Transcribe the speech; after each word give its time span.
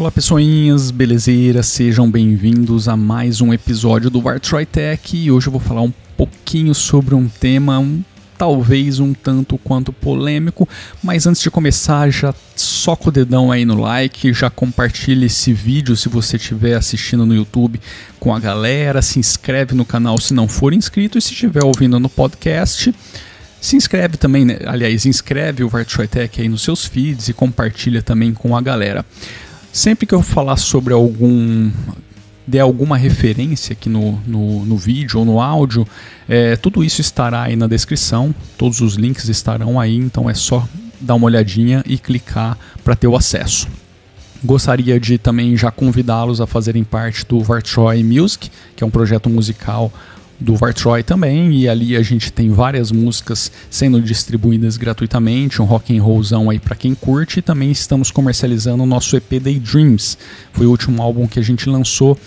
Olá 0.00 0.10
pessoinhas, 0.10 0.90
belezeiras, 0.90 1.66
sejam 1.66 2.10
bem-vindos 2.10 2.88
a 2.88 2.96
mais 2.96 3.42
um 3.42 3.52
episódio 3.52 4.08
do 4.08 4.22
Vartroy 4.22 4.64
Tech 4.64 5.14
e 5.14 5.30
hoje 5.30 5.48
eu 5.48 5.50
vou 5.52 5.60
falar 5.60 5.82
um 5.82 5.92
pouquinho 6.16 6.74
sobre 6.74 7.14
um 7.14 7.28
tema 7.28 7.78
um, 7.78 8.02
talvez 8.38 8.98
um 8.98 9.12
tanto 9.12 9.58
quanto 9.58 9.92
polêmico, 9.92 10.66
mas 11.02 11.26
antes 11.26 11.42
de 11.42 11.50
começar 11.50 12.08
já 12.08 12.34
soca 12.56 13.10
o 13.10 13.12
dedão 13.12 13.52
aí 13.52 13.66
no 13.66 13.78
like, 13.78 14.32
já 14.32 14.48
compartilhe 14.48 15.26
esse 15.26 15.52
vídeo 15.52 15.94
se 15.94 16.08
você 16.08 16.36
estiver 16.36 16.76
assistindo 16.76 17.26
no 17.26 17.34
YouTube 17.34 17.78
com 18.18 18.34
a 18.34 18.40
galera, 18.40 19.02
se 19.02 19.18
inscreve 19.18 19.74
no 19.74 19.84
canal 19.84 20.18
se 20.18 20.32
não 20.32 20.48
for 20.48 20.72
inscrito 20.72 21.18
e 21.18 21.20
se 21.20 21.34
estiver 21.34 21.62
ouvindo 21.62 22.00
no 22.00 22.08
podcast 22.08 22.94
se 23.60 23.76
inscreve 23.76 24.16
também, 24.16 24.46
né? 24.46 24.60
aliás, 24.64 25.04
inscreve 25.04 25.62
o 25.62 25.68
Vartroy 25.68 26.08
Tech 26.08 26.40
aí 26.40 26.48
nos 26.48 26.62
seus 26.62 26.86
feeds 26.86 27.28
e 27.28 27.34
compartilha 27.34 28.00
também 28.00 28.32
com 28.32 28.56
a 28.56 28.62
galera. 28.62 29.04
Sempre 29.72 30.06
que 30.06 30.14
eu 30.14 30.22
falar 30.22 30.56
sobre 30.56 30.92
algum 30.92 31.70
der 32.46 32.60
alguma 32.60 32.96
referência 32.96 33.72
aqui 33.74 33.88
no, 33.88 34.20
no, 34.26 34.66
no 34.66 34.76
vídeo 34.76 35.20
ou 35.20 35.24
no 35.24 35.40
áudio, 35.40 35.86
é, 36.28 36.56
tudo 36.56 36.82
isso 36.82 37.00
estará 37.00 37.42
aí 37.42 37.54
na 37.54 37.68
descrição, 37.68 38.34
todos 38.58 38.80
os 38.80 38.94
links 38.94 39.28
estarão 39.28 39.78
aí, 39.78 39.96
então 39.96 40.28
é 40.28 40.34
só 40.34 40.66
dar 41.00 41.14
uma 41.14 41.26
olhadinha 41.26 41.84
e 41.86 41.96
clicar 41.96 42.58
para 42.82 42.96
ter 42.96 43.06
o 43.06 43.14
acesso. 43.14 43.68
Gostaria 44.42 44.98
de 44.98 45.16
também 45.16 45.56
já 45.56 45.70
convidá-los 45.70 46.40
a 46.40 46.46
fazerem 46.46 46.82
parte 46.82 47.24
do 47.24 47.40
Vartroy 47.40 48.02
Music, 48.02 48.50
que 48.74 48.82
é 48.82 48.86
um 48.86 48.90
projeto 48.90 49.30
musical 49.30 49.92
do 50.40 50.56
Vartroy 50.56 51.02
também, 51.02 51.52
e 51.52 51.68
ali 51.68 51.96
a 51.96 52.02
gente 52.02 52.32
tem 52.32 52.50
várias 52.50 52.90
músicas 52.90 53.52
sendo 53.68 54.00
distribuídas 54.00 54.76
gratuitamente, 54.76 55.60
um 55.60 55.64
rock 55.66 55.96
and 55.96 56.02
rollzão 56.02 56.48
aí 56.48 56.58
para 56.58 56.74
quem 56.74 56.94
curte, 56.94 57.40
e 57.40 57.42
também 57.42 57.70
estamos 57.70 58.10
comercializando 58.10 58.82
o 58.82 58.86
nosso 58.86 59.16
EP 59.16 59.40
Daydreams. 59.40 60.16
Foi 60.52 60.66
o 60.66 60.70
último 60.70 61.02
álbum 61.02 61.26
que 61.26 61.38
a 61.38 61.42
gente 61.42 61.68
lançou 61.68 62.18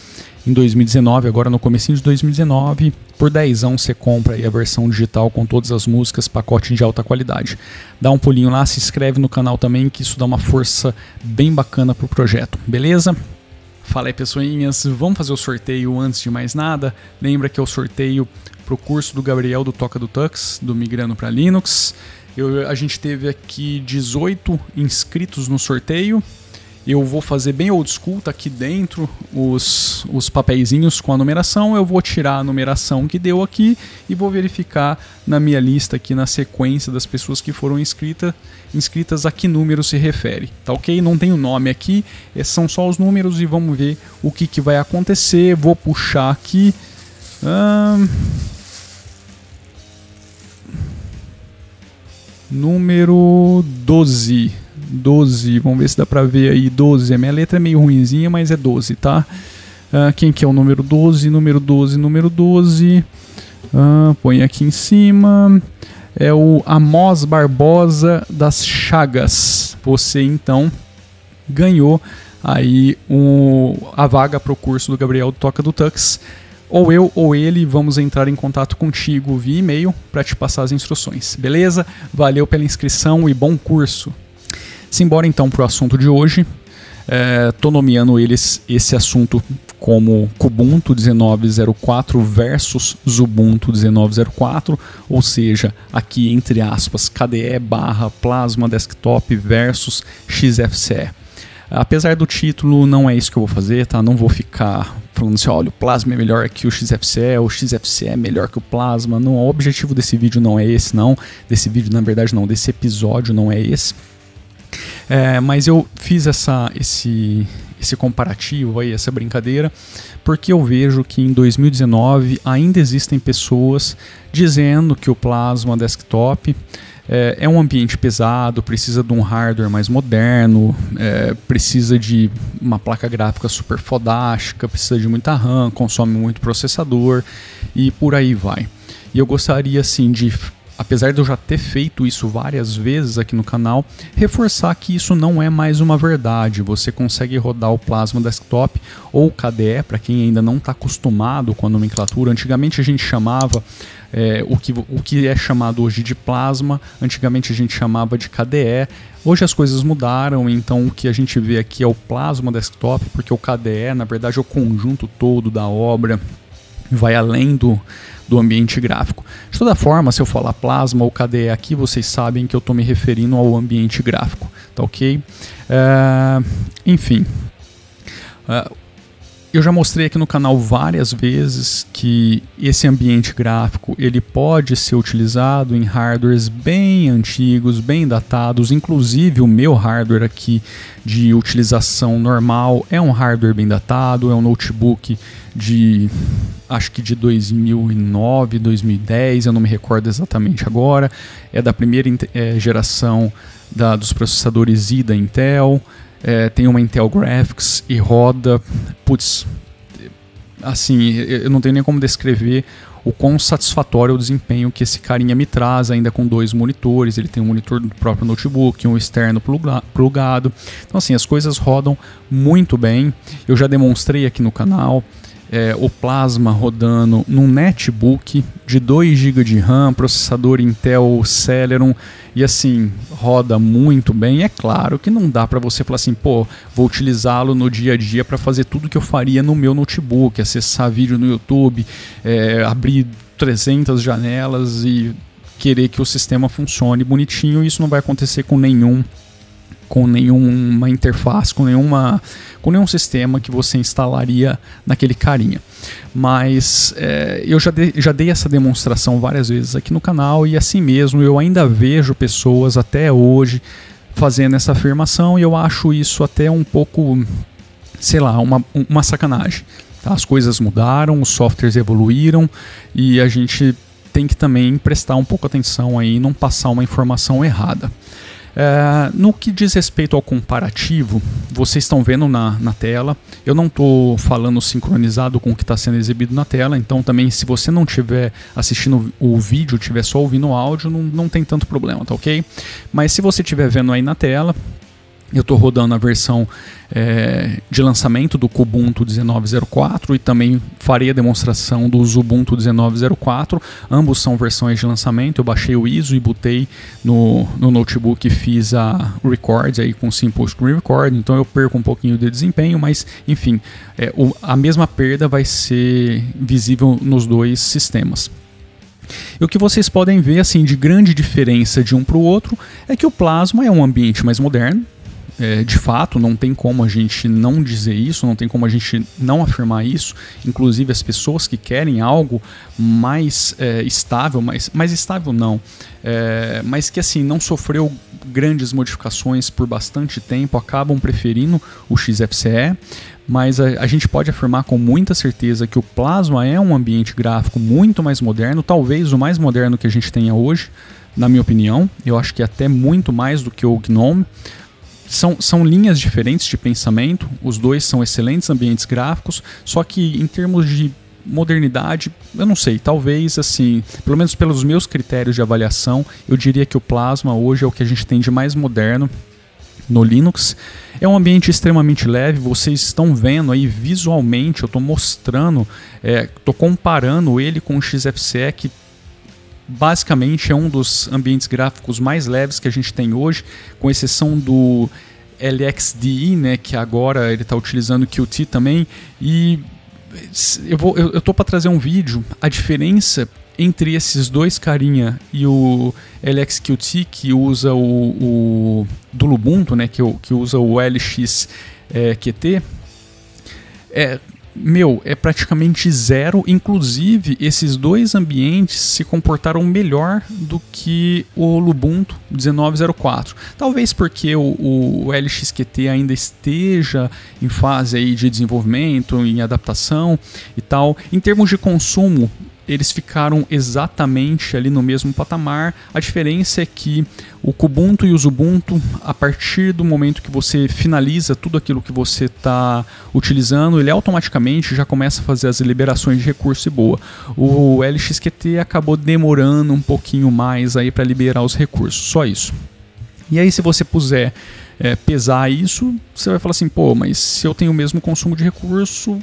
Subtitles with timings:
[0.46, 5.32] em 2019, agora no comecinho de 2019, por 10 você compra aí a versão digital
[5.32, 7.58] com todas as músicas, pacote de alta qualidade.
[8.00, 10.94] Dá um pulinho lá, se inscreve no canal também, que isso dá uma força
[11.24, 13.16] bem bacana pro projeto, beleza?
[13.84, 16.96] Fala aí pessoinhas, vamos fazer o sorteio antes de mais nada.
[17.22, 18.28] Lembra que é o sorteio
[18.66, 21.94] pro curso do Gabriel do Toca do Tux, do Migrando para Linux.
[22.36, 26.24] Eu, a gente teve aqui 18 inscritos no sorteio.
[26.86, 31.78] Eu vou fazer bem old school, tá aqui dentro os, os papeizinhos com a numeração.
[31.78, 33.78] Eu vou tirar a numeração que deu aqui
[34.10, 38.34] e vou verificar na minha lista aqui na sequência das pessoas que foram inscritas,
[38.76, 40.52] inscritas a que número se refere.
[40.66, 41.02] Tá ok?
[41.02, 42.04] Não tem o nome aqui,
[42.36, 45.56] esses são só os números e vamos ver o que, que vai acontecer.
[45.56, 46.76] Vou puxar aqui.
[47.42, 48.10] Hum,
[52.52, 54.63] número 12.
[54.94, 57.14] 12, vamos ver se dá pra ver aí, 12.
[57.14, 59.26] A minha letra é meio ruinzinha, mas é 12, tá?
[59.92, 61.30] Uh, quem que é o número 12?
[61.30, 63.04] Número 12, número 12.
[63.74, 65.62] Uh, põe aqui em cima.
[66.16, 69.76] É o Amos Barbosa das Chagas.
[69.84, 70.72] Você então
[71.50, 72.02] ganhou
[72.44, 76.20] aí um, a vaga para o curso do Gabriel Toca do Tux.
[76.70, 80.72] Ou eu ou ele vamos entrar em contato contigo via e-mail para te passar as
[80.72, 81.86] instruções, beleza?
[82.12, 84.12] Valeu pela inscrição e bom curso!
[84.94, 86.46] Simbora então para o assunto de hoje.
[87.50, 89.42] Estou é, nomeando eles esse assunto
[89.80, 99.36] como Kubuntu 1904 versus Zubuntu 1904, ou seja, aqui entre aspas KDE barra Plasma Desktop
[99.36, 101.10] versus XFCE.
[101.72, 104.00] Apesar do título, não é isso que eu vou fazer, tá?
[104.04, 108.10] Não vou ficar falando assim, olha, o Plasma é melhor que o XFCE, o XFCE
[108.10, 109.20] é melhor que o Plasma.
[109.20, 111.18] Não, o objetivo desse vídeo não é esse, não.
[111.50, 112.46] Desse vídeo, na verdade, não.
[112.46, 113.96] Desse episódio não é esse.
[115.14, 117.46] É, mas eu fiz essa, esse,
[117.80, 119.72] esse comparativo aí, essa brincadeira,
[120.24, 123.96] porque eu vejo que em 2019 ainda existem pessoas
[124.32, 126.56] dizendo que o Plasma Desktop
[127.08, 132.80] é, é um ambiente pesado, precisa de um hardware mais moderno, é, precisa de uma
[132.80, 137.24] placa gráfica super fodástica, precisa de muita RAM, consome muito processador
[137.76, 138.68] e por aí vai.
[139.14, 140.34] E eu gostaria assim de
[140.78, 143.86] apesar de eu já ter feito isso várias vezes aqui no canal,
[144.16, 146.62] reforçar que isso não é mais uma verdade.
[146.62, 148.82] Você consegue rodar o Plasma Desktop
[149.12, 152.32] ou KDE, para quem ainda não está acostumado com a nomenclatura.
[152.32, 153.64] Antigamente a gente chamava
[154.12, 158.30] é, o, que, o que é chamado hoje de Plasma, antigamente a gente chamava de
[158.30, 158.88] KDE.
[159.26, 163.06] Hoje as coisas mudaram, então o que a gente vê aqui é o Plasma Desktop,
[163.10, 166.20] porque o KDE, na verdade, é o conjunto todo da obra,
[166.92, 167.80] vai além do
[168.28, 169.24] do ambiente gráfico.
[169.52, 172.76] De toda forma, se eu falar plasma ou KDE aqui, vocês sabem que eu estou
[172.76, 175.18] me referindo ao ambiente gráfico, tá ok?
[175.18, 176.46] Uh,
[176.86, 177.26] enfim,
[178.48, 178.76] uh,
[179.54, 184.96] eu já mostrei aqui no canal várias vezes que esse ambiente gráfico ele pode ser
[184.96, 190.60] utilizado em hardwares bem antigos, bem datados, inclusive o meu hardware aqui
[191.06, 195.20] de utilização normal é um hardware bem datado, é um notebook
[195.56, 196.10] de
[196.68, 201.12] acho que de 2009, 2010, eu não me recordo exatamente agora,
[201.52, 203.32] é da primeira é, geração
[203.72, 205.80] da, dos processadores i da Intel
[206.24, 208.62] é, tem uma Intel Graphics e roda,
[209.04, 209.46] putz,
[210.62, 212.64] assim, eu não tenho nem como descrever
[213.06, 217.18] o quão satisfatório é o desempenho que esse carinha me traz, ainda com dois monitores,
[217.18, 219.42] ele tem um monitor do próprio notebook, um externo
[219.94, 220.52] plugado.
[220.86, 221.98] Então assim, as coisas rodam
[222.32, 223.14] muito bem.
[223.48, 225.04] Eu já demonstrei aqui no canal.
[225.54, 231.94] É, o Plasma rodando num netbook de 2 GB de RAM, processador Intel Celeron
[232.36, 234.42] e assim, roda muito bem.
[234.42, 237.98] É claro que não dá para você falar assim, pô, vou utilizá-lo no dia a
[237.98, 241.86] dia para fazer tudo que eu faria no meu notebook, acessar vídeo no YouTube,
[242.26, 243.06] é, abrir
[243.38, 245.14] 300 janelas e
[245.60, 247.64] querer que o sistema funcione bonitinho.
[247.64, 249.04] Isso não vai acontecer com nenhum
[249.94, 252.20] com nenhuma interface, com nenhuma
[252.64, 254.58] com nenhum sistema que você instalaria
[254.88, 255.62] naquele carinha.
[256.16, 260.58] Mas é, eu já, de, já dei essa demonstração várias vezes aqui no canal e
[260.58, 263.62] assim mesmo eu ainda vejo pessoas até hoje
[264.16, 267.24] fazendo essa afirmação e eu acho isso até um pouco,
[268.00, 269.64] sei lá, uma, uma sacanagem.
[270.02, 270.12] Tá?
[270.12, 272.50] As coisas mudaram, os softwares evoluíram
[272.96, 273.76] e a gente
[274.12, 277.92] tem que também prestar um pouco atenção aí, não passar uma informação errada.
[278.56, 281.22] É, no que diz respeito ao comparativo,
[281.52, 283.18] vocês estão vendo na, na tela.
[283.46, 287.30] Eu não estou falando sincronizado com o que está sendo exibido na tela, então também
[287.30, 291.44] se você não estiver assistindo o vídeo, estiver só ouvindo o áudio, não, não tem
[291.44, 292.44] tanto problema, tá ok?
[292.92, 294.56] Mas se você estiver vendo aí na tela,
[295.34, 296.48] eu estou rodando a versão
[296.94, 303.60] é, de lançamento do Kubuntu 19.04 e também farei a demonstração do Ubuntu 19.04.
[303.90, 305.40] Ambos são versões de lançamento.
[305.40, 306.68] Eu baixei o ISO e botei
[307.04, 311.16] no, no notebook e fiz a record aí com Simple Screen Record.
[311.16, 313.60] Então eu perco um pouquinho de desempenho, mas enfim,
[313.98, 318.30] é, o, a mesma perda vai ser visível nos dois sistemas.
[319.40, 322.58] E o que vocês podem ver assim de grande diferença de um para o outro
[322.88, 324.86] é que o Plasma é um ambiente mais moderno,
[325.40, 328.70] é, de fato, não tem como a gente não dizer isso, não tem como a
[328.70, 330.14] gente não afirmar isso.
[330.46, 332.42] Inclusive, as pessoas que querem algo
[332.78, 335.60] mais é, estável, mais, mais estável não,
[336.04, 337.92] é, mas que assim não sofreu
[338.28, 342.78] grandes modificações por bastante tempo, acabam preferindo o XFCE.
[343.28, 347.16] Mas a, a gente pode afirmar com muita certeza que o Plasma é um ambiente
[347.16, 350.70] gráfico muito mais moderno, talvez o mais moderno que a gente tenha hoje,
[351.16, 351.90] na minha opinião.
[352.06, 354.26] Eu acho que até muito mais do que o GNOME
[355.16, 360.28] são, são linhas diferentes de pensamento, os dois são excelentes ambientes gráficos, só que em
[360.28, 360.92] termos de
[361.26, 366.66] modernidade, eu não sei, talvez assim, pelo menos pelos meus critérios de avaliação, eu diria
[366.66, 369.10] que o Plasma hoje é o que a gente tem de mais moderno
[369.90, 370.56] no Linux.
[371.00, 375.68] É um ambiente extremamente leve, vocês estão vendo aí visualmente, eu estou mostrando,
[376.04, 378.72] estou é, comparando ele com o XFCE que
[379.68, 383.44] basicamente é um dos ambientes gráficos mais leves que a gente tem hoje,
[383.80, 384.90] com exceção do
[385.40, 388.88] LXDE, né, que agora ele está utilizando Qt também.
[389.22, 389.60] E
[390.68, 392.24] eu vou, eu, eu tô para trazer um vídeo.
[392.42, 393.28] A diferença
[393.58, 395.94] entre esses dois carinha e o
[396.24, 402.62] LXQT que usa o, o do Lubuntu, né, que, que usa o LXQT,
[403.92, 404.20] é, é
[404.56, 406.44] meu, é praticamente zero.
[406.48, 413.36] Inclusive, esses dois ambientes se comportaram melhor do que o Lubuntu 1904.
[413.58, 417.10] Talvez porque o, o LXQT ainda esteja
[417.42, 420.18] em fase aí de desenvolvimento, em adaptação
[420.56, 420.96] e tal.
[421.12, 422.30] Em termos de consumo,
[422.68, 425.74] eles ficaram exatamente ali no mesmo patamar.
[425.94, 427.06] A diferença é que
[427.42, 431.92] o Kubuntu e o Ubuntu, a partir do momento que você finaliza tudo aquilo que
[431.92, 437.00] você está utilizando, ele automaticamente já começa a fazer as liberações de recurso e boa.
[437.36, 442.54] O LXQT acabou demorando um pouquinho mais aí para liberar os recursos, só isso.
[443.30, 444.34] E aí se você puser
[444.80, 448.36] é, pesar isso, você vai falar assim, pô, mas se eu tenho o mesmo consumo
[448.36, 449.20] de recurso,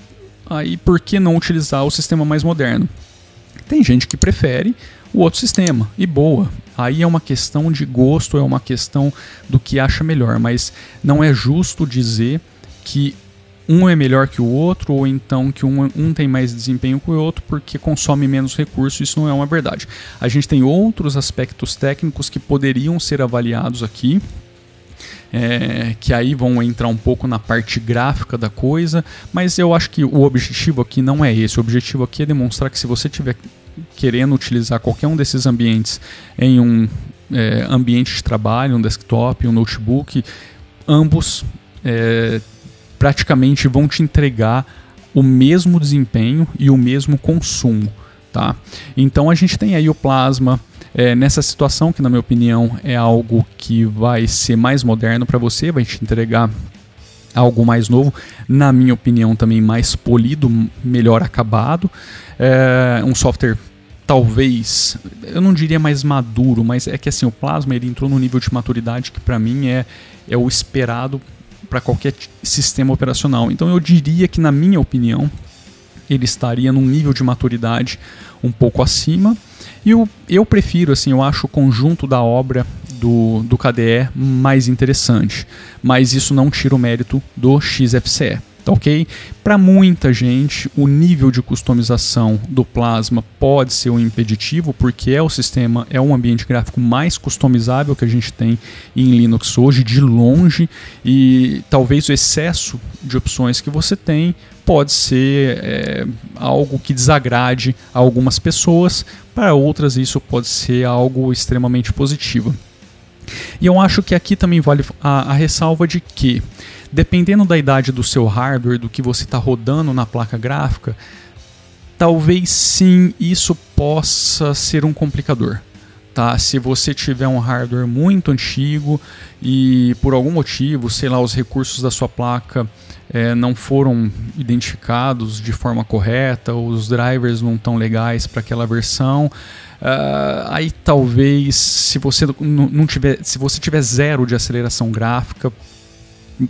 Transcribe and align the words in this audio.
aí 0.48 0.76
por 0.76 1.00
que 1.00 1.18
não 1.18 1.36
utilizar 1.36 1.84
o 1.84 1.90
sistema 1.90 2.24
mais 2.24 2.42
moderno? 2.42 2.88
Tem 3.70 3.84
gente 3.84 4.08
que 4.08 4.16
prefere 4.16 4.74
o 5.14 5.20
outro 5.20 5.38
sistema, 5.38 5.88
e 5.96 6.04
boa. 6.04 6.50
Aí 6.76 7.02
é 7.02 7.06
uma 7.06 7.20
questão 7.20 7.70
de 7.70 7.84
gosto, 7.84 8.36
é 8.36 8.42
uma 8.42 8.58
questão 8.58 9.12
do 9.48 9.60
que 9.60 9.78
acha 9.78 10.02
melhor, 10.02 10.40
mas 10.40 10.72
não 11.04 11.22
é 11.22 11.32
justo 11.32 11.86
dizer 11.86 12.40
que 12.84 13.14
um 13.68 13.88
é 13.88 13.94
melhor 13.94 14.26
que 14.26 14.42
o 14.42 14.44
outro, 14.44 14.92
ou 14.92 15.06
então 15.06 15.52
que 15.52 15.64
um, 15.64 15.88
um 15.94 16.12
tem 16.12 16.26
mais 16.26 16.52
desempenho 16.52 16.98
que 16.98 17.12
o 17.12 17.14
outro 17.14 17.44
porque 17.46 17.78
consome 17.78 18.26
menos 18.26 18.56
recursos, 18.56 19.08
isso 19.08 19.20
não 19.20 19.28
é 19.28 19.32
uma 19.32 19.46
verdade. 19.46 19.86
A 20.20 20.26
gente 20.26 20.48
tem 20.48 20.64
outros 20.64 21.16
aspectos 21.16 21.76
técnicos 21.76 22.28
que 22.28 22.40
poderiam 22.40 22.98
ser 22.98 23.22
avaliados 23.22 23.84
aqui, 23.84 24.20
é, 25.32 25.94
que 26.00 26.12
aí 26.12 26.34
vão 26.34 26.60
entrar 26.60 26.88
um 26.88 26.96
pouco 26.96 27.28
na 27.28 27.38
parte 27.38 27.78
gráfica 27.78 28.36
da 28.36 28.50
coisa, 28.50 29.04
mas 29.32 29.58
eu 29.58 29.72
acho 29.72 29.90
que 29.90 30.02
o 30.02 30.22
objetivo 30.22 30.82
aqui 30.82 31.00
não 31.00 31.24
é 31.24 31.32
esse. 31.32 31.58
O 31.58 31.60
objetivo 31.60 32.02
aqui 32.02 32.24
é 32.24 32.26
demonstrar 32.26 32.70
que 32.70 32.78
se 32.78 32.86
você 32.86 33.08
tiver 33.08 33.36
querendo 33.96 34.34
utilizar 34.34 34.80
qualquer 34.80 35.06
um 35.06 35.16
desses 35.16 35.46
ambientes 35.46 36.00
em 36.38 36.60
um 36.60 36.88
é, 37.32 37.66
ambiente 37.68 38.14
de 38.14 38.24
trabalho, 38.24 38.76
um 38.76 38.80
desktop, 38.80 39.46
um 39.46 39.52
notebook, 39.52 40.24
ambos 40.86 41.44
é, 41.84 42.40
praticamente 42.98 43.68
vão 43.68 43.86
te 43.88 44.02
entregar 44.02 44.66
o 45.14 45.22
mesmo 45.22 45.80
desempenho 45.80 46.46
e 46.58 46.70
o 46.70 46.76
mesmo 46.76 47.18
consumo. 47.18 47.92
Tá? 48.32 48.54
Então 48.96 49.28
a 49.28 49.34
gente 49.34 49.58
tem 49.58 49.74
aí 49.74 49.88
o 49.88 49.94
Plasma 49.94 50.60
é, 50.94 51.14
nessa 51.14 51.42
situação, 51.42 51.92
que 51.92 52.02
na 52.02 52.08
minha 52.08 52.20
opinião 52.20 52.78
é 52.84 52.96
algo 52.96 53.44
que 53.56 53.84
vai 53.84 54.26
ser 54.26 54.56
mais 54.56 54.84
moderno 54.84 55.26
para 55.26 55.38
você, 55.38 55.72
vai 55.72 55.84
te 55.84 55.98
entregar 56.02 56.50
algo 57.34 57.64
mais 57.64 57.88
novo, 57.88 58.12
na 58.48 58.72
minha 58.72 58.92
opinião 58.92 59.36
também 59.36 59.60
mais 59.60 59.94
polido, 59.94 60.50
melhor 60.82 61.22
acabado, 61.22 61.90
é, 62.38 63.02
um 63.04 63.14
software 63.14 63.56
talvez, 64.10 64.96
eu 65.22 65.40
não 65.40 65.54
diria 65.54 65.78
mais 65.78 66.02
maduro, 66.02 66.64
mas 66.64 66.88
é 66.88 66.98
que 66.98 67.08
assim 67.08 67.24
o 67.26 67.30
Plasma 67.30 67.76
ele 67.76 67.86
entrou 67.86 68.10
no 68.10 68.18
nível 68.18 68.40
de 68.40 68.52
maturidade 68.52 69.12
que 69.12 69.20
para 69.20 69.38
mim 69.38 69.68
é, 69.68 69.86
é 70.28 70.36
o 70.36 70.48
esperado 70.48 71.22
para 71.68 71.80
qualquer 71.80 72.12
sistema 72.42 72.92
operacional. 72.92 73.52
Então 73.52 73.68
eu 73.68 73.78
diria 73.78 74.26
que 74.26 74.40
na 74.40 74.50
minha 74.50 74.80
opinião 74.80 75.30
ele 76.10 76.24
estaria 76.24 76.72
num 76.72 76.84
nível 76.84 77.12
de 77.12 77.22
maturidade 77.22 78.00
um 78.42 78.50
pouco 78.50 78.82
acima. 78.82 79.36
E 79.86 79.90
eu, 79.90 80.08
eu 80.28 80.44
prefiro, 80.44 80.90
assim, 80.90 81.12
eu 81.12 81.22
acho 81.22 81.46
o 81.46 81.48
conjunto 81.48 82.04
da 82.04 82.20
obra 82.20 82.66
do, 82.94 83.44
do 83.44 83.56
KDE 83.56 84.08
mais 84.12 84.66
interessante. 84.66 85.46
Mas 85.80 86.14
isso 86.14 86.34
não 86.34 86.50
tira 86.50 86.74
o 86.74 86.78
mérito 86.78 87.22
do 87.36 87.60
XFCE. 87.60 88.40
Tá 88.64 88.72
ok? 88.72 89.06
Para 89.42 89.56
muita 89.56 90.12
gente, 90.12 90.70
o 90.76 90.86
nível 90.86 91.30
de 91.30 91.40
customização 91.40 92.38
do 92.48 92.64
Plasma 92.64 93.24
pode 93.38 93.72
ser 93.72 93.90
um 93.90 93.98
impeditivo, 93.98 94.74
porque 94.74 95.12
é 95.12 95.22
o 95.22 95.30
sistema, 95.30 95.86
é 95.88 96.00
um 96.00 96.14
ambiente 96.14 96.46
gráfico 96.46 96.80
mais 96.80 97.16
customizável 97.16 97.96
que 97.96 98.04
a 98.04 98.08
gente 98.08 98.32
tem 98.32 98.58
em 98.94 99.16
Linux 99.16 99.56
hoje, 99.56 99.82
de 99.82 100.00
longe, 100.00 100.68
e 101.04 101.62
talvez 101.70 102.08
o 102.08 102.12
excesso 102.12 102.78
de 103.02 103.16
opções 103.16 103.60
que 103.60 103.70
você 103.70 103.96
tem 103.96 104.34
pode 104.64 104.92
ser 104.92 105.58
é, 105.62 106.06
algo 106.36 106.78
que 106.78 106.92
desagrade 106.92 107.74
a 107.94 107.98
algumas 107.98 108.38
pessoas, 108.38 109.04
para 109.34 109.54
outras 109.54 109.96
isso 109.96 110.20
pode 110.20 110.46
ser 110.46 110.84
algo 110.84 111.32
extremamente 111.32 111.92
positivo. 111.92 112.54
E 113.60 113.66
eu 113.66 113.80
acho 113.80 114.02
que 114.02 114.14
aqui 114.14 114.36
também 114.36 114.60
vale 114.60 114.84
a, 115.00 115.30
a 115.30 115.32
ressalva 115.32 115.86
de 115.86 116.00
que 116.00 116.42
dependendo 116.92 117.44
da 117.44 117.56
idade 117.56 117.92
do 117.92 118.02
seu 118.02 118.26
hardware, 118.26 118.78
do 118.78 118.88
que 118.88 119.02
você 119.02 119.24
está 119.24 119.38
rodando 119.38 119.92
na 119.92 120.04
placa 120.04 120.36
gráfica, 120.36 120.96
talvez 121.96 122.50
sim 122.50 123.14
isso 123.20 123.54
possa 123.54 124.54
ser 124.54 124.84
um 124.84 124.92
complicador. 124.92 125.60
Tá? 126.12 126.36
Se 126.38 126.58
você 126.58 126.92
tiver 126.92 127.28
um 127.28 127.38
hardware 127.38 127.86
muito 127.86 128.32
antigo 128.32 129.00
e 129.40 129.94
por 130.02 130.12
algum 130.12 130.30
motivo, 130.30 130.90
sei 130.90 131.08
lá, 131.08 131.20
os 131.20 131.34
recursos 131.34 131.80
da 131.80 131.90
sua 131.90 132.08
placa 132.08 132.66
é, 133.08 133.34
não 133.34 133.54
foram 133.54 134.10
identificados 134.36 135.40
de 135.40 135.52
forma 135.52 135.84
correta, 135.84 136.54
os 136.54 136.88
drivers 136.88 137.40
não 137.40 137.54
estão 137.54 137.76
legais 137.76 138.26
para 138.26 138.40
aquela 138.40 138.66
versão, 138.66 139.26
uh, 139.26 140.48
aí 140.50 140.70
talvez 140.70 141.56
se 141.56 141.98
você 141.98 142.26
não 142.40 142.86
tiver, 142.86 143.18
se 143.22 143.38
você 143.38 143.60
tiver 143.60 143.80
zero 143.80 144.26
de 144.26 144.34
aceleração 144.34 144.90
gráfica, 144.90 145.52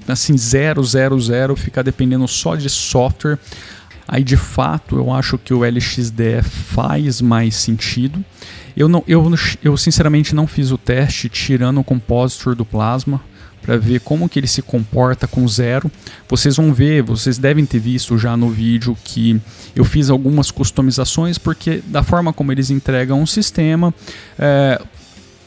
assim, 0.09 0.37
zero, 0.37 0.82
zero, 0.85 1.20
zero, 1.20 1.56
ficar 1.56 1.82
dependendo 1.82 2.26
só 2.28 2.56
de 2.56 2.68
software, 2.68 3.38
aí 4.06 4.25
de 4.25 4.37
fato 4.37 4.97
eu 4.97 5.12
acho 5.12 5.38
que 5.38 5.54
o 5.54 5.64
LXDE 5.64 6.42
faz 6.42 7.20
mais 7.20 7.54
sentido. 7.56 8.25
Eu, 8.76 8.88
não, 8.88 9.02
eu, 9.06 9.32
eu 9.62 9.76
sinceramente 9.76 10.35
não 10.35 10.47
fiz 10.47 10.70
o 10.70 10.78
teste 10.78 11.28
tirando 11.28 11.80
o 11.80 11.85
compositor 11.85 12.54
do 12.54 12.64
Plasma 12.64 13.20
para 13.62 13.76
ver 13.76 14.00
como 14.00 14.28
que 14.28 14.38
ele 14.38 14.47
se 14.47 14.62
comporta 14.62 15.26
com 15.26 15.47
zero. 15.47 15.90
Vocês 16.28 16.56
vão 16.56 16.73
ver, 16.73 17.02
vocês 17.02 17.38
devem 17.38 17.66
ter 17.66 17.78
visto 17.78 18.16
já 18.18 18.37
no 18.37 18.50
vídeo 18.50 18.97
que 19.04 19.40
eu 19.76 19.85
fiz 19.85 20.11
algumas 20.11 20.50
customizações 20.50 21.38
porque 21.38 21.82
da 21.87 22.02
forma 22.02 22.32
como 22.32 22.52
eles 22.52 22.70
entregam 22.70 23.23
o 23.23 23.26
sistema, 23.26 23.94
é, 24.38 24.80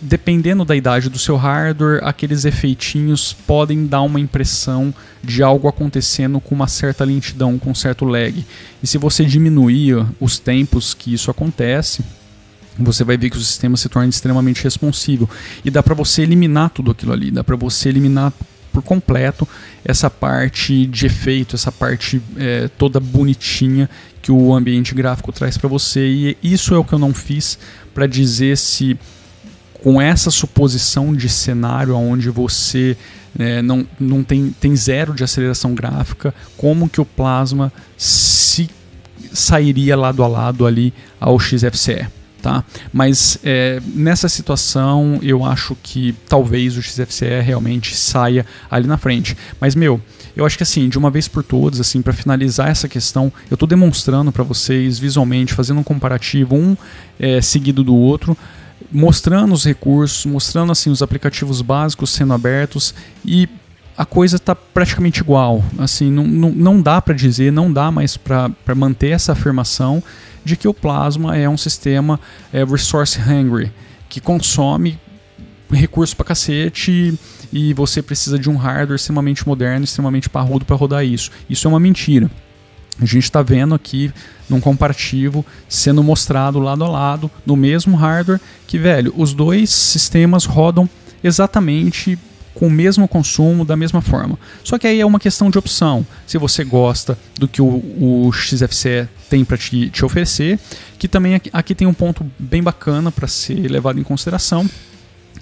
dependendo 0.03 0.65
da 0.65 0.75
idade 0.75 1.09
do 1.09 1.17
seu 1.17 1.37
hardware, 1.37 2.03
aqueles 2.03 2.43
efeitinhos 2.43 3.31
podem 3.31 3.87
dar 3.87 4.01
uma 4.01 4.19
impressão 4.19 4.93
de 5.23 5.41
algo 5.41 5.67
acontecendo 5.67 6.39
com 6.39 6.53
uma 6.53 6.67
certa 6.67 7.05
lentidão, 7.05 7.57
com 7.57 7.71
um 7.71 7.75
certo 7.75 8.03
lag. 8.03 8.45
E 8.81 8.87
se 8.87 8.97
você 8.97 9.23
diminuir 9.23 10.05
os 10.19 10.37
tempos 10.37 10.93
que 10.93 11.13
isso 11.13 11.31
acontece, 11.31 12.03
você 12.77 13.03
vai 13.03 13.17
ver 13.17 13.29
que 13.29 13.37
o 13.37 13.41
sistema 13.41 13.77
se 13.77 13.87
torna 13.87 14.09
extremamente 14.09 14.63
responsivo. 14.63 15.29
E 15.63 15.71
dá 15.71 15.81
para 15.81 15.95
você 15.95 16.23
eliminar 16.23 16.69
tudo 16.71 16.91
aquilo 16.91 17.13
ali, 17.13 17.31
dá 17.31 17.43
para 17.43 17.55
você 17.55 17.89
eliminar 17.89 18.33
por 18.71 18.81
completo 18.81 19.47
essa 19.85 20.09
parte 20.09 20.85
de 20.87 21.05
efeito, 21.05 21.55
essa 21.55 21.71
parte 21.71 22.21
é, 22.35 22.67
toda 22.77 22.99
bonitinha 22.99 23.89
que 24.21 24.31
o 24.31 24.53
ambiente 24.53 24.95
gráfico 24.95 25.31
traz 25.31 25.57
para 25.57 25.69
você. 25.69 26.05
E 26.05 26.37
isso 26.43 26.73
é 26.73 26.77
o 26.77 26.83
que 26.83 26.93
eu 26.93 26.99
não 26.99 27.13
fiz 27.13 27.57
para 27.93 28.07
dizer 28.07 28.57
se 28.57 28.97
com 29.83 30.01
essa 30.01 30.31
suposição 30.31 31.13
de 31.13 31.27
cenário 31.27 31.95
onde 31.95 32.29
você 32.29 32.95
é, 33.37 33.61
não, 33.61 33.85
não 33.99 34.23
tem, 34.23 34.55
tem 34.57 34.73
zero 34.75 35.13
de 35.13 35.25
aceleração 35.25 35.75
gráfica, 35.75 36.33
como 36.55 36.87
que 36.87 37.01
o 37.01 37.05
plasma 37.05 37.71
se 37.97 38.69
sairia 39.33 39.97
lado 39.97 40.23
a 40.23 40.27
lado 40.27 40.65
ali 40.65 40.93
ao 41.19 41.37
XFCE. 41.37 42.07
Tá? 42.41 42.63
Mas 42.91 43.37
é, 43.43 43.81
nessa 43.93 44.29
situação 44.29 45.19
eu 45.21 45.45
acho 45.45 45.77
que 45.81 46.13
talvez 46.29 46.77
o 46.77 46.81
XFCE 46.81 47.41
realmente 47.41 47.95
saia 47.95 48.45
ali 48.71 48.87
na 48.87 48.97
frente. 48.97 49.35
Mas 49.59 49.75
meu, 49.75 49.99
eu 50.35 50.45
acho 50.45 50.55
que 50.55 50.63
assim, 50.63 50.87
de 50.87 50.97
uma 50.97 51.09
vez 51.09 51.27
por 51.27 51.43
todas, 51.43 51.79
assim, 51.79 52.01
para 52.01 52.13
finalizar 52.13 52.69
essa 52.69 52.87
questão, 52.87 53.31
eu 53.49 53.55
estou 53.55 53.67
demonstrando 53.67 54.31
para 54.31 54.43
vocês 54.43 54.97
visualmente, 54.99 55.53
fazendo 55.53 55.79
um 55.79 55.83
comparativo 55.83 56.55
um 56.55 56.75
é, 57.19 57.41
seguido 57.41 57.83
do 57.83 57.95
outro 57.95 58.37
mostrando 58.91 59.53
os 59.53 59.65
recursos, 59.65 60.25
mostrando 60.25 60.71
assim 60.71 60.89
os 60.89 61.01
aplicativos 61.01 61.61
básicos 61.61 62.09
sendo 62.11 62.33
abertos 62.33 62.93
e 63.25 63.47
a 63.97 64.05
coisa 64.05 64.37
está 64.37 64.55
praticamente 64.55 65.21
igual. 65.21 65.63
Assim, 65.77 66.11
não, 66.11 66.25
não, 66.25 66.49
não 66.51 66.81
dá 66.81 67.01
para 67.01 67.13
dizer, 67.13 67.51
não 67.51 67.71
dá 67.71 67.91
mais 67.91 68.17
para 68.17 68.51
manter 68.75 69.09
essa 69.09 69.33
afirmação 69.33 70.01
de 70.43 70.57
que 70.57 70.67
o 70.67 70.73
Plasma 70.73 71.37
é 71.37 71.47
um 71.47 71.57
sistema 71.57 72.19
é, 72.51 72.63
resource 72.63 73.19
hungry, 73.19 73.71
que 74.09 74.19
consome 74.19 74.99
recursos 75.71 76.13
para 76.13 76.25
cacete 76.25 77.17
e 77.51 77.73
você 77.73 78.01
precisa 78.01 78.37
de 78.37 78.49
um 78.49 78.57
hardware 78.57 78.95
extremamente 78.95 79.47
moderno, 79.47 79.83
extremamente 79.83 80.29
parrudo 80.29 80.65
para 80.65 80.75
rodar 80.75 81.05
isso. 81.05 81.31
Isso 81.49 81.67
é 81.67 81.69
uma 81.69 81.79
mentira. 81.79 82.29
A 83.01 83.05
gente 83.05 83.23
está 83.23 83.41
vendo 83.41 83.73
aqui 83.73 84.11
num 84.49 84.59
comparativo 84.59 85.45
sendo 85.67 86.03
mostrado 86.03 86.59
lado 86.59 86.83
a 86.83 86.87
lado 86.87 87.31
no 87.45 87.55
mesmo 87.55 87.97
hardware 87.97 88.39
que, 88.67 88.77
velho, 88.77 89.13
os 89.17 89.33
dois 89.33 89.69
sistemas 89.69 90.45
rodam 90.45 90.87
exatamente 91.23 92.17
com 92.53 92.67
o 92.67 92.71
mesmo 92.71 93.07
consumo, 93.07 93.65
da 93.65 93.75
mesma 93.75 94.01
forma. 94.01 94.37
Só 94.63 94.77
que 94.77 94.85
aí 94.85 94.99
é 94.99 95.05
uma 95.05 95.19
questão 95.19 95.49
de 95.49 95.57
opção. 95.57 96.05
Se 96.27 96.37
você 96.37 96.63
gosta 96.63 97.17
do 97.37 97.47
que 97.47 97.61
o, 97.61 97.65
o 97.65 98.31
XFCE 98.31 99.07
tem 99.29 99.43
para 99.43 99.57
te, 99.57 99.89
te, 99.89 100.05
oferecer, 100.05 100.59
que 100.99 101.07
também 101.07 101.35
aqui, 101.35 101.49
aqui 101.51 101.73
tem 101.73 101.87
um 101.87 101.93
ponto 101.93 102.25
bem 102.37 102.61
bacana 102.61 103.11
para 103.11 103.27
ser 103.27 103.67
levado 103.69 103.99
em 103.99 104.03
consideração, 104.03 104.69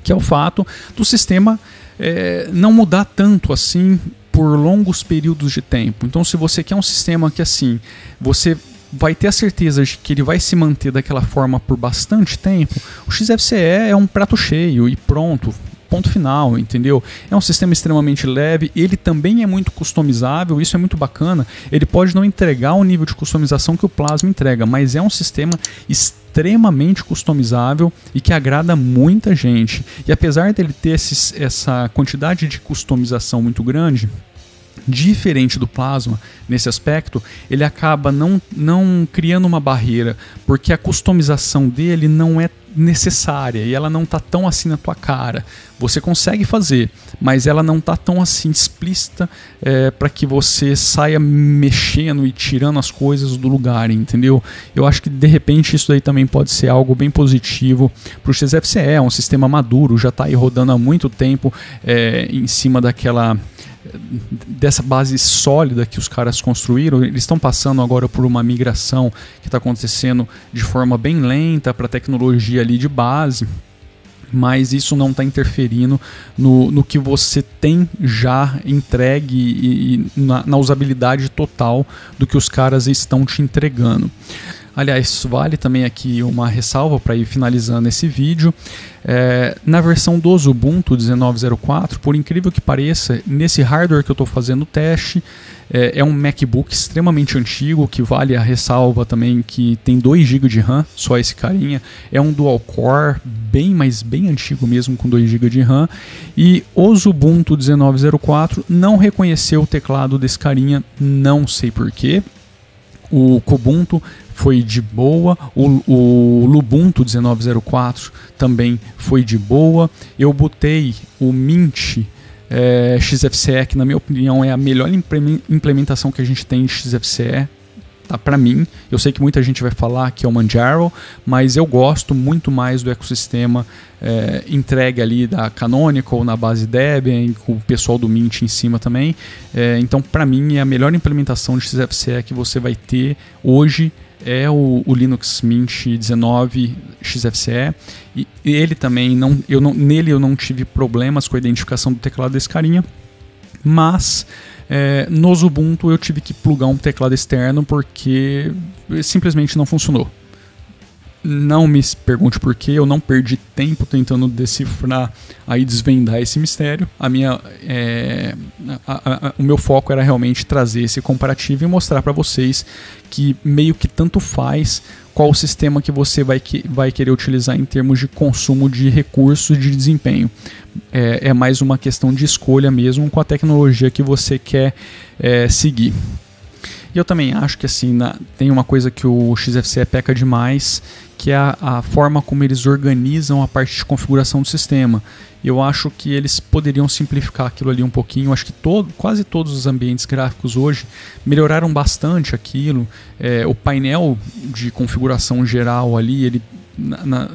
que 0.04 0.12
é 0.12 0.16
o 0.16 0.22
fato 0.22 0.66
do 0.96 1.04
sistema 1.04 1.60
é, 2.00 2.50
não 2.54 2.72
mudar 2.72 3.06
tanto 3.06 3.52
assim 3.52 4.00
por 4.42 4.58
longos 4.58 5.04
períodos 5.04 5.52
de 5.52 5.62
tempo. 5.62 6.04
Então, 6.04 6.24
se 6.24 6.36
você 6.36 6.64
quer 6.64 6.74
um 6.74 6.82
sistema 6.82 7.30
que 7.30 7.44
assim, 7.44 7.80
você 8.20 8.58
vai 8.92 9.14
ter 9.14 9.28
a 9.28 9.32
certeza 9.32 9.86
de 9.86 10.00
que 10.00 10.14
ele 10.14 10.24
vai 10.24 10.40
se 10.40 10.56
manter 10.56 10.92
daquela 10.92 11.22
forma 11.22 11.60
por 11.60 11.78
bastante 11.78 12.40
tempo, 12.40 12.74
o 13.08 13.12
XFCE 13.12 13.56
é 13.56 13.96
um 13.96 14.08
prato 14.08 14.36
cheio 14.36 14.90
e 14.90 14.96
pronto, 14.96 15.54
ponto 15.88 16.10
final, 16.10 16.58
entendeu? 16.58 17.04
É 17.30 17.36
um 17.36 17.40
sistema 17.40 17.72
extremamente 17.72 18.26
leve, 18.26 18.72
ele 18.76 18.98
também 18.98 19.44
é 19.44 19.46
muito 19.46 19.72
customizável, 19.72 20.60
isso 20.60 20.76
é 20.76 20.80
muito 20.80 20.98
bacana. 20.98 21.46
Ele 21.72 21.86
pode 21.86 22.16
não 22.16 22.26
entregar 22.26 22.74
o 22.74 22.84
nível 22.84 23.06
de 23.06 23.14
customização 23.14 23.78
que 23.78 23.86
o 23.86 23.90
Plasma 23.90 24.28
entrega, 24.28 24.66
mas 24.66 24.96
é 24.96 25.02
um 25.04 25.10
sistema 25.10 25.54
extremamente 25.88 27.04
customizável 27.04 27.94
e 28.16 28.20
que 28.20 28.34
agrada 28.34 28.76
muita 28.76 29.36
gente. 29.36 29.86
E 30.08 30.12
apesar 30.12 30.52
dele 30.52 30.74
ter 30.74 30.96
esses, 30.96 31.32
essa 31.40 31.92
quantidade 31.94 32.48
de 32.48 32.60
customização 32.60 33.40
muito 33.40 33.62
grande, 33.62 34.10
diferente 34.88 35.60
do 35.60 35.68
plasma 35.68 36.20
nesse 36.48 36.68
aspecto, 36.68 37.22
ele 37.50 37.64
acaba 37.64 38.12
não, 38.12 38.42
não 38.56 39.08
criando 39.12 39.46
uma 39.46 39.60
barreira, 39.60 40.18
porque 40.46 40.74
a 40.74 40.78
customização 40.78 41.70
dele 41.70 42.08
não 42.08 42.40
é 42.40 42.50
necessária 42.76 43.64
e 43.64 43.74
ela 43.74 43.90
não 43.90 44.04
está 44.04 44.20
tão 44.20 44.48
assim 44.48 44.70
na 44.70 44.78
tua 44.78 44.96
cara. 44.96 45.46
Você 45.82 46.00
consegue 46.00 46.46
fazer, 46.46 46.92
mas 47.20 47.48
ela 47.48 47.64
não 47.64 47.80
está 47.80 47.98
tão 47.98 48.22
assim 48.22 48.52
explícita 48.52 49.28
é, 49.60 49.90
para 49.90 50.10
que 50.10 50.28
você 50.28 50.76
saia 50.76 51.20
mexendo 51.20 52.26
e 52.26 52.32
tirando 52.32 52.78
as 52.78 52.92
coisas 52.92 53.36
do 53.36 53.48
lugar, 53.48 53.90
entendeu? 53.90 54.44
Eu 54.76 54.86
acho 54.86 55.02
que 55.02 55.10
de 55.10 55.26
repente 55.26 55.76
isso 55.76 55.88
daí 55.88 56.00
também 56.00 56.28
pode 56.28 56.52
ser 56.52 56.68
algo 56.68 56.94
bem 56.94 57.10
positivo 57.10 57.92
para 58.22 58.30
o 58.30 58.34
XFCE, 58.34 58.80
é 58.80 59.02
um 59.02 59.10
sistema 59.10 59.48
maduro, 59.48 59.98
já 59.98 60.10
está 60.10 60.26
aí 60.26 60.36
rodando 60.36 60.72
há 60.72 60.78
muito 60.78 61.10
tempo 61.10 61.52
é, 61.84 62.28
em 62.32 62.46
cima 62.46 62.80
daquela 62.80 63.36
dessa 64.48 64.84
base 64.84 65.18
sólida 65.18 65.88
que 65.88 65.98
os 65.98 66.08
caras 66.08 66.40
construíram, 66.40 67.04
eles 67.04 67.24
estão 67.24 67.40
passando 67.40 67.82
agora 67.82 68.08
por 68.08 68.24
uma 68.24 68.44
migração 68.44 69.12
que 69.42 69.48
está 69.48 69.58
acontecendo 69.58 70.30
de 70.54 70.62
forma 70.62 70.96
bem 71.00 71.20
lenta 71.22 71.74
para 71.74 71.88
tecnologia 71.88 72.62
ali 72.62 72.78
de 72.78 72.88
base, 72.88 73.48
mas 74.32 74.74
isso 74.74 74.96
não 74.96 75.12
está 75.12 75.24
interferindo 75.24 76.00
no, 76.38 76.72
no 76.72 76.84
que 76.84 76.98
você 76.98 77.42
tem 77.42 77.90
já 78.00 78.60
entregue 78.66 79.38
e, 79.38 79.96
e 79.96 80.12
na, 80.16 80.44
na 80.46 80.58
usabilidade 80.58 81.30
total 81.30 81.86
do 82.18 82.26
que 82.26 82.38
os 82.38 82.50
caras 82.50 82.88
estão 82.88 83.26
te 83.26 83.42
entregando. 83.42 84.10
Aliás, 84.76 85.26
vale 85.30 85.58
também 85.58 85.84
aqui 85.84 86.24
uma 86.24 86.48
ressalva 86.48 87.00
para 87.00 87.16
ir 87.16 87.26
finalizando 87.26 87.90
esse 87.90 88.08
vídeo. 88.08 88.54
É, 89.04 89.58
na 89.66 89.82
versão 89.82 90.18
do 90.20 90.30
Ubuntu 90.50 90.96
19.04, 90.96 91.98
por 91.98 92.16
incrível 92.16 92.52
que 92.52 92.62
pareça, 92.62 93.22
nesse 93.26 93.62
hardware 93.62 94.04
que 94.04 94.12
eu 94.12 94.14
estou 94.14 94.28
fazendo 94.28 94.62
o 94.62 94.66
teste, 94.66 95.22
é, 95.74 96.00
é, 96.00 96.04
um 96.04 96.12
MacBook 96.12 96.74
extremamente 96.74 97.38
antigo, 97.38 97.88
que 97.88 98.02
vale 98.02 98.36
a 98.36 98.42
ressalva 98.42 99.06
também 99.06 99.42
que 99.42 99.78
tem 99.84 100.00
2 100.00 100.28
GB 100.28 100.48
de 100.48 100.60
RAM, 100.60 100.86
só 100.96 101.18
esse 101.18 101.36
carinha. 101.36 101.82
É 102.12 102.22
um 102.22 102.32
dual 102.32 102.60
core, 102.60 103.20
bem, 103.26 103.74
mas 103.74 104.02
bem 104.02 104.30
antigo 104.30 104.68
mesmo, 104.68 104.96
com 104.96 105.10
2 105.10 105.30
GB 105.30 105.50
de 105.50 105.62
RAM. 105.62 105.90
E 106.38 106.64
o 106.76 106.94
Ubuntu 106.94 107.58
19.04 107.58 108.64
não 108.70 108.98
reconheceu 108.98 109.64
o 109.64 109.68
teclado 109.68 110.18
desse 110.18 110.38
carinha, 110.38 110.84
não 111.00 111.48
sei 111.48 111.72
porquê. 111.72 112.22
O 113.12 113.42
Kubuntu 113.42 114.02
foi 114.34 114.62
de 114.62 114.82
boa, 114.82 115.38
o, 115.56 115.82
o 115.86 116.46
Lubuntu 116.46 117.04
1904 117.04 118.12
também 118.38 118.80
foi 118.98 119.24
de 119.24 119.38
boa. 119.38 119.90
Eu 120.18 120.32
botei 120.34 120.96
o 121.20 121.32
Mint 121.32 122.00
é, 122.50 122.98
XFCE, 123.00 123.66
que 123.68 123.78
na 123.78 123.86
minha 123.86 123.98
opinião 123.98 124.44
é 124.44 124.52
a 124.52 124.58
melhor 124.58 124.90
implementação 125.50 126.12
que 126.12 126.22
a 126.22 126.26
gente 126.26 126.46
tem 126.46 126.66
de 126.66 126.72
XFCE 126.72 127.48
tá? 128.12 128.18
Para 128.18 128.38
mim, 128.38 128.68
eu 128.92 129.00
sei 129.00 129.12
que 129.12 129.22
muita 129.22 129.42
gente 129.42 129.62
vai 129.62 129.72
falar 129.72 130.12
que 130.12 130.26
é 130.26 130.30
o 130.30 130.32
Manjaro, 130.32 130.92
mas 131.26 131.56
eu 131.56 131.66
gosto 131.66 132.14
muito 132.14 132.52
mais 132.52 132.84
do 132.84 132.92
ecossistema 132.92 133.66
é, 134.02 134.44
entregue 134.48 135.02
ali 135.02 135.28
da 135.28 135.50
Canonical 135.50 136.24
na 136.24 136.36
base 136.36 136.68
Debian, 136.68 137.32
com 137.34 137.54
o 137.54 137.62
pessoal 137.62 137.98
do 137.98 138.10
Mint 138.10 138.42
em 138.42 138.48
cima 138.48 138.80
também. 138.80 139.16
É, 139.54 139.80
então, 139.80 140.02
para 140.02 140.26
mim, 140.26 140.58
é 140.58 140.62
a 140.62 140.66
melhor 140.66 140.94
implementação 140.94 141.58
de 141.58 141.66
XFCE 141.66 142.24
que 142.26 142.34
você 142.34 142.60
vai 142.60 142.76
ter 142.76 143.16
hoje 143.44 143.92
é 144.24 144.48
o, 144.48 144.84
o, 144.86 144.94
Linux 144.94 145.42
Mint 145.42 145.88
19 145.88 146.76
XFCE 147.02 147.74
e 148.16 148.28
ele 148.46 148.76
também 148.76 149.16
não, 149.16 149.40
eu 149.50 149.60
não, 149.60 149.74
nele 149.74 150.12
eu 150.12 150.20
não 150.20 150.36
tive 150.36 150.64
problemas 150.64 151.28
com 151.28 151.36
a 151.36 151.40
identificação 151.40 151.92
do 151.92 151.98
teclado 151.98 152.32
desse 152.32 152.48
carinha, 152.48 152.86
mas 153.64 154.28
é, 154.74 155.06
no 155.10 155.34
Ubuntu 155.34 155.92
eu 155.92 155.98
tive 155.98 156.22
que 156.22 156.34
plugar 156.34 156.68
um 156.68 156.78
teclado 156.78 157.14
externo 157.14 157.62
porque 157.62 158.54
simplesmente 159.04 159.58
não 159.58 159.66
funcionou. 159.66 160.10
Não 161.22 161.68
me 161.68 161.82
pergunte 162.06 162.40
por 162.40 162.56
que, 162.56 162.74
eu 162.74 162.86
não 162.86 162.98
perdi 162.98 163.36
tempo 163.36 163.86
tentando 163.86 164.30
decifrar 164.30 165.12
aí 165.46 165.66
desvendar 165.66 166.22
esse 166.22 166.40
mistério. 166.40 166.88
A 166.98 167.10
minha, 167.10 167.38
é, 167.68 168.34
a, 168.88 169.28
a, 169.28 169.34
o 169.38 169.44
meu 169.44 169.58
foco 169.58 169.92
era 169.92 170.02
realmente 170.02 170.46
trazer 170.46 170.84
esse 170.84 171.02
comparativo 171.02 171.66
e 171.66 171.68
mostrar 171.68 172.02
para 172.02 172.14
vocês 172.14 172.66
que 173.10 173.36
meio 173.44 173.76
que 173.76 173.90
tanto 173.90 174.22
faz 174.22 174.82
qual 175.14 175.34
sistema 175.34 175.82
que 175.82 175.92
você 175.92 176.24
vai, 176.24 176.40
que, 176.40 176.64
vai 176.68 176.92
querer 176.92 177.12
utilizar 177.12 177.60
em 177.60 177.66
termos 177.66 178.00
de 178.00 178.08
consumo 178.08 178.70
de 178.70 178.90
recursos 178.90 179.58
de 179.58 179.70
desempenho. 179.76 180.30
É, 180.92 181.30
é 181.30 181.34
mais 181.34 181.62
uma 181.62 181.78
questão 181.78 182.14
de 182.14 182.24
escolha 182.24 182.72
mesmo 182.72 183.10
com 183.10 183.20
a 183.20 183.24
tecnologia 183.24 183.92
que 183.92 184.02
você 184.02 184.40
quer 184.40 184.74
é, 185.20 185.48
seguir. 185.50 185.94
E 186.94 186.98
eu 186.98 187.06
também 187.06 187.34
acho 187.34 187.58
que 187.58 187.66
assim, 187.66 187.94
na, 187.94 188.16
tem 188.38 188.52
uma 188.52 188.64
coisa 188.64 188.92
que 188.92 189.08
o 189.08 189.36
XFCE 189.36 189.86
peca 189.86 190.14
demais, 190.14 190.82
que 191.18 191.32
é 191.32 191.36
a, 191.36 191.58
a, 191.62 191.82
forma 191.82 192.22
como 192.22 192.44
eles 192.44 192.66
organizam 192.66 193.42
a 193.42 193.48
parte 193.48 193.78
de 193.78 193.86
configuração 193.86 194.42
do 194.42 194.48
sistema. 194.48 195.02
Eu 195.44 195.62
acho 195.62 195.90
que 195.90 196.14
eles 196.14 196.40
poderiam 196.40 196.88
simplificar 196.88 197.48
aquilo 197.48 197.70
ali 197.72 197.82
um 197.82 197.90
pouquinho. 197.90 198.28
Eu 198.28 198.34
acho 198.34 198.46
que 198.46 198.52
todo, 198.52 198.94
quase 198.98 199.24
todos 199.24 199.54
os 199.54 199.66
ambientes 199.66 200.06
gráficos 200.06 200.56
hoje 200.56 200.86
melhoraram 201.26 201.72
bastante 201.72 202.36
aquilo. 202.36 202.88
É, 203.20 203.46
o 203.48 203.56
painel 203.56 204.18
de 204.36 204.70
configuração 204.70 205.46
geral 205.46 205.98
ali, 205.98 206.26
ele 206.26 206.42
na, 206.78 207.06
na, 207.06 207.30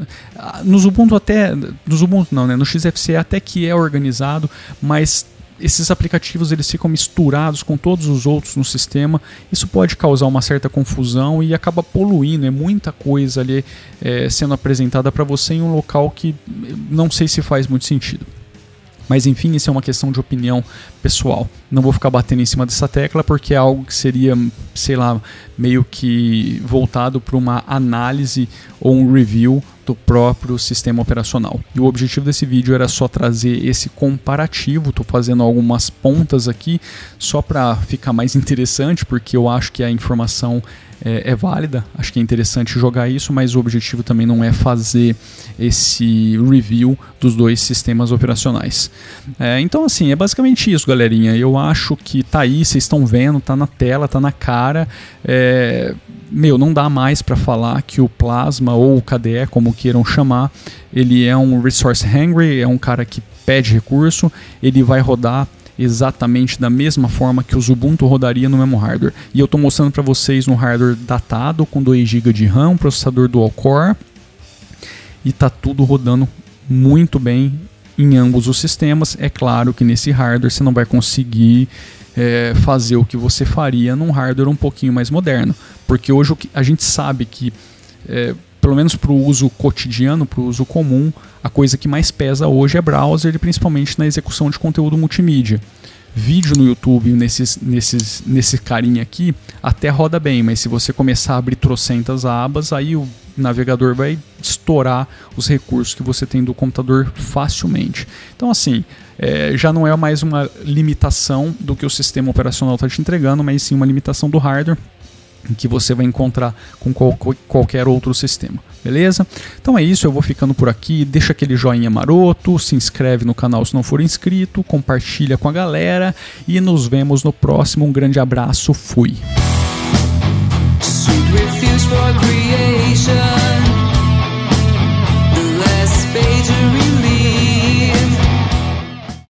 nos 0.64 0.84
Ubuntu 0.84 1.14
até 1.14 1.54
nos 1.86 2.02
Ubuntu 2.02 2.34
não, 2.34 2.46
né? 2.46 2.56
No 2.56 2.64
XFCE 2.64 3.16
até 3.16 3.40
que 3.40 3.66
é 3.66 3.74
organizado, 3.74 4.50
mas 4.80 5.26
esses 5.60 5.90
aplicativos 5.90 6.52
eles 6.52 6.70
ficam 6.70 6.90
misturados 6.90 7.62
com 7.62 7.76
todos 7.76 8.06
os 8.06 8.26
outros 8.26 8.56
no 8.56 8.64
sistema. 8.64 9.20
Isso 9.50 9.66
pode 9.66 9.96
causar 9.96 10.26
uma 10.26 10.42
certa 10.42 10.68
confusão 10.68 11.42
e 11.42 11.54
acaba 11.54 11.82
poluindo. 11.82 12.46
É 12.46 12.50
muita 12.50 12.92
coisa 12.92 13.40
ali 13.40 13.64
é, 14.00 14.28
sendo 14.28 14.54
apresentada 14.54 15.10
para 15.10 15.24
você 15.24 15.54
em 15.54 15.62
um 15.62 15.74
local 15.74 16.10
que 16.10 16.34
não 16.90 17.10
sei 17.10 17.28
se 17.28 17.40
faz 17.42 17.66
muito 17.66 17.84
sentido. 17.84 18.26
Mas 19.08 19.26
enfim, 19.26 19.54
isso 19.54 19.70
é 19.70 19.72
uma 19.72 19.82
questão 19.82 20.10
de 20.10 20.20
opinião 20.20 20.62
pessoal. 21.02 21.48
Não 21.70 21.82
vou 21.82 21.92
ficar 21.92 22.10
batendo 22.10 22.42
em 22.42 22.46
cima 22.46 22.66
dessa 22.66 22.88
tecla 22.88 23.22
porque 23.22 23.54
é 23.54 23.56
algo 23.56 23.84
que 23.84 23.94
seria, 23.94 24.36
sei 24.74 24.96
lá, 24.96 25.20
meio 25.56 25.84
que 25.84 26.60
voltado 26.64 27.20
para 27.20 27.36
uma 27.36 27.62
análise 27.66 28.48
ou 28.80 28.94
um 28.94 29.12
review 29.12 29.62
do 29.86 29.94
próprio 29.94 30.58
sistema 30.58 31.00
operacional. 31.00 31.60
E 31.74 31.78
o 31.78 31.84
objetivo 31.84 32.26
desse 32.26 32.44
vídeo 32.44 32.74
era 32.74 32.88
só 32.88 33.06
trazer 33.06 33.64
esse 33.64 33.88
comparativo. 33.88 34.90
Estou 34.90 35.06
fazendo 35.06 35.44
algumas 35.44 35.88
pontas 35.88 36.48
aqui 36.48 36.80
só 37.18 37.40
para 37.40 37.76
ficar 37.76 38.12
mais 38.12 38.34
interessante, 38.34 39.06
porque 39.06 39.36
eu 39.36 39.48
acho 39.48 39.70
que 39.70 39.84
a 39.84 39.90
informação 39.90 40.60
é, 41.06 41.30
é, 41.30 41.36
válida, 41.36 41.84
acho 41.96 42.12
que 42.12 42.18
é 42.18 42.22
interessante 42.22 42.76
jogar 42.80 43.08
isso, 43.08 43.32
mas 43.32 43.54
o 43.54 43.60
objetivo 43.60 44.02
também 44.02 44.26
não 44.26 44.42
é 44.42 44.52
fazer 44.52 45.14
esse 45.56 46.36
review 46.50 46.98
dos 47.20 47.36
dois 47.36 47.60
sistemas 47.60 48.10
operacionais. 48.10 48.90
É, 49.38 49.60
então, 49.60 49.84
assim, 49.84 50.10
é 50.10 50.16
basicamente 50.16 50.72
isso, 50.72 50.84
galerinha. 50.84 51.36
Eu 51.36 51.56
acho 51.56 51.96
que 51.96 52.24
tá 52.24 52.40
aí, 52.40 52.64
vocês 52.64 52.82
estão 52.82 53.06
vendo, 53.06 53.38
tá 53.38 53.54
na 53.54 53.68
tela, 53.68 54.08
tá 54.08 54.18
na 54.18 54.32
cara. 54.32 54.88
É, 55.24 55.94
meu, 56.28 56.58
não 56.58 56.72
dá 56.72 56.90
mais 56.90 57.22
para 57.22 57.36
falar 57.36 57.80
que 57.82 58.00
o 58.00 58.08
Plasma 58.08 58.74
ou 58.74 58.96
o 58.96 59.02
KDE, 59.02 59.46
como 59.48 59.72
queiram 59.72 60.04
chamar, 60.04 60.50
ele 60.92 61.24
é 61.24 61.36
um 61.36 61.60
resource 61.60 62.04
hungry, 62.04 62.58
é 62.58 62.66
um 62.66 62.78
cara 62.78 63.04
que 63.04 63.22
pede 63.46 63.72
recurso, 63.72 64.30
ele 64.60 64.82
vai 64.82 64.98
rodar 65.00 65.46
exatamente 65.78 66.60
da 66.60 66.70
mesma 66.70 67.08
forma 67.08 67.42
que 67.42 67.56
o 67.56 67.72
Ubuntu 67.72 68.06
rodaria 68.06 68.48
no 68.48 68.58
mesmo 68.58 68.76
hardware. 68.76 69.12
E 69.34 69.40
eu 69.40 69.44
estou 69.44 69.60
mostrando 69.60 69.92
para 69.92 70.02
vocês 70.02 70.48
um 70.48 70.54
hardware 70.54 70.94
datado 70.94 71.66
com 71.66 71.82
2 71.82 72.08
GB 72.08 72.32
de 72.32 72.46
RAM, 72.46 72.76
processador 72.76 73.28
dual 73.28 73.50
core 73.50 73.96
e 75.24 75.32
tá 75.32 75.50
tudo 75.50 75.84
rodando 75.84 76.28
muito 76.68 77.18
bem 77.18 77.58
em 77.98 78.16
ambos 78.16 78.48
os 78.48 78.58
sistemas. 78.58 79.16
É 79.20 79.28
claro 79.28 79.74
que 79.74 79.84
nesse 79.84 80.10
hardware 80.10 80.50
você 80.50 80.62
não 80.62 80.72
vai 80.72 80.86
conseguir 80.86 81.68
é, 82.16 82.54
fazer 82.56 82.96
o 82.96 83.04
que 83.04 83.16
você 83.16 83.44
faria 83.44 83.94
num 83.94 84.10
hardware 84.10 84.48
um 84.48 84.56
pouquinho 84.56 84.92
mais 84.92 85.10
moderno, 85.10 85.54
porque 85.86 86.10
hoje 86.12 86.34
a 86.54 86.62
gente 86.62 86.82
sabe 86.82 87.24
que 87.26 87.52
é, 88.08 88.34
pelo 88.66 88.74
menos 88.74 88.96
para 88.96 89.12
o 89.12 89.24
uso 89.24 89.48
cotidiano, 89.48 90.26
para 90.26 90.40
o 90.40 90.46
uso 90.46 90.66
comum, 90.66 91.12
a 91.40 91.48
coisa 91.48 91.78
que 91.78 91.86
mais 91.86 92.10
pesa 92.10 92.48
hoje 92.48 92.76
é 92.76 92.82
browser, 92.82 93.38
principalmente 93.38 93.96
na 93.96 94.08
execução 94.08 94.50
de 94.50 94.58
conteúdo 94.58 94.98
multimídia. 94.98 95.60
Vídeo 96.12 96.56
no 96.56 96.66
YouTube, 96.66 97.10
nesses, 97.10 97.58
nesses, 97.62 98.24
nesse 98.26 98.58
carinha 98.58 99.02
aqui, 99.02 99.32
até 99.62 99.88
roda 99.88 100.18
bem, 100.18 100.42
mas 100.42 100.58
se 100.58 100.68
você 100.68 100.92
começar 100.92 101.34
a 101.34 101.36
abrir 101.36 101.54
trocentas 101.54 102.24
abas, 102.24 102.72
aí 102.72 102.96
o 102.96 103.06
navegador 103.36 103.94
vai 103.94 104.18
estourar 104.42 105.06
os 105.36 105.46
recursos 105.46 105.94
que 105.94 106.02
você 106.02 106.26
tem 106.26 106.42
do 106.42 106.52
computador 106.52 107.12
facilmente. 107.14 108.04
Então, 108.34 108.50
assim, 108.50 108.84
é, 109.16 109.56
já 109.56 109.72
não 109.72 109.86
é 109.86 109.94
mais 109.94 110.24
uma 110.24 110.50
limitação 110.64 111.54
do 111.60 111.76
que 111.76 111.86
o 111.86 111.90
sistema 111.90 112.32
operacional 112.32 112.74
está 112.74 112.88
te 112.88 113.00
entregando, 113.00 113.44
mas 113.44 113.62
sim 113.62 113.76
uma 113.76 113.86
limitação 113.86 114.28
do 114.28 114.38
hardware 114.38 114.76
que 115.54 115.68
você 115.68 115.94
vai 115.94 116.06
encontrar 116.06 116.54
com 116.80 116.92
qual, 116.92 117.16
qualquer 117.48 117.86
outro 117.86 118.12
sistema. 118.14 118.58
Beleza? 118.82 119.26
Então 119.60 119.76
é 119.76 119.82
isso, 119.82 120.06
eu 120.06 120.12
vou 120.12 120.22
ficando 120.22 120.54
por 120.54 120.68
aqui. 120.68 121.04
Deixa 121.04 121.32
aquele 121.32 121.56
joinha 121.56 121.90
maroto, 121.90 122.58
se 122.58 122.76
inscreve 122.76 123.24
no 123.24 123.34
canal 123.34 123.64
se 123.64 123.74
não 123.74 123.82
for 123.82 124.00
inscrito, 124.00 124.62
compartilha 124.62 125.36
com 125.36 125.48
a 125.48 125.52
galera 125.52 126.14
e 126.46 126.60
nos 126.60 126.86
vemos 126.86 127.24
no 127.24 127.32
próximo. 127.32 127.84
Um 127.84 127.92
grande 127.92 128.20
abraço, 128.20 128.72
fui! 128.72 129.16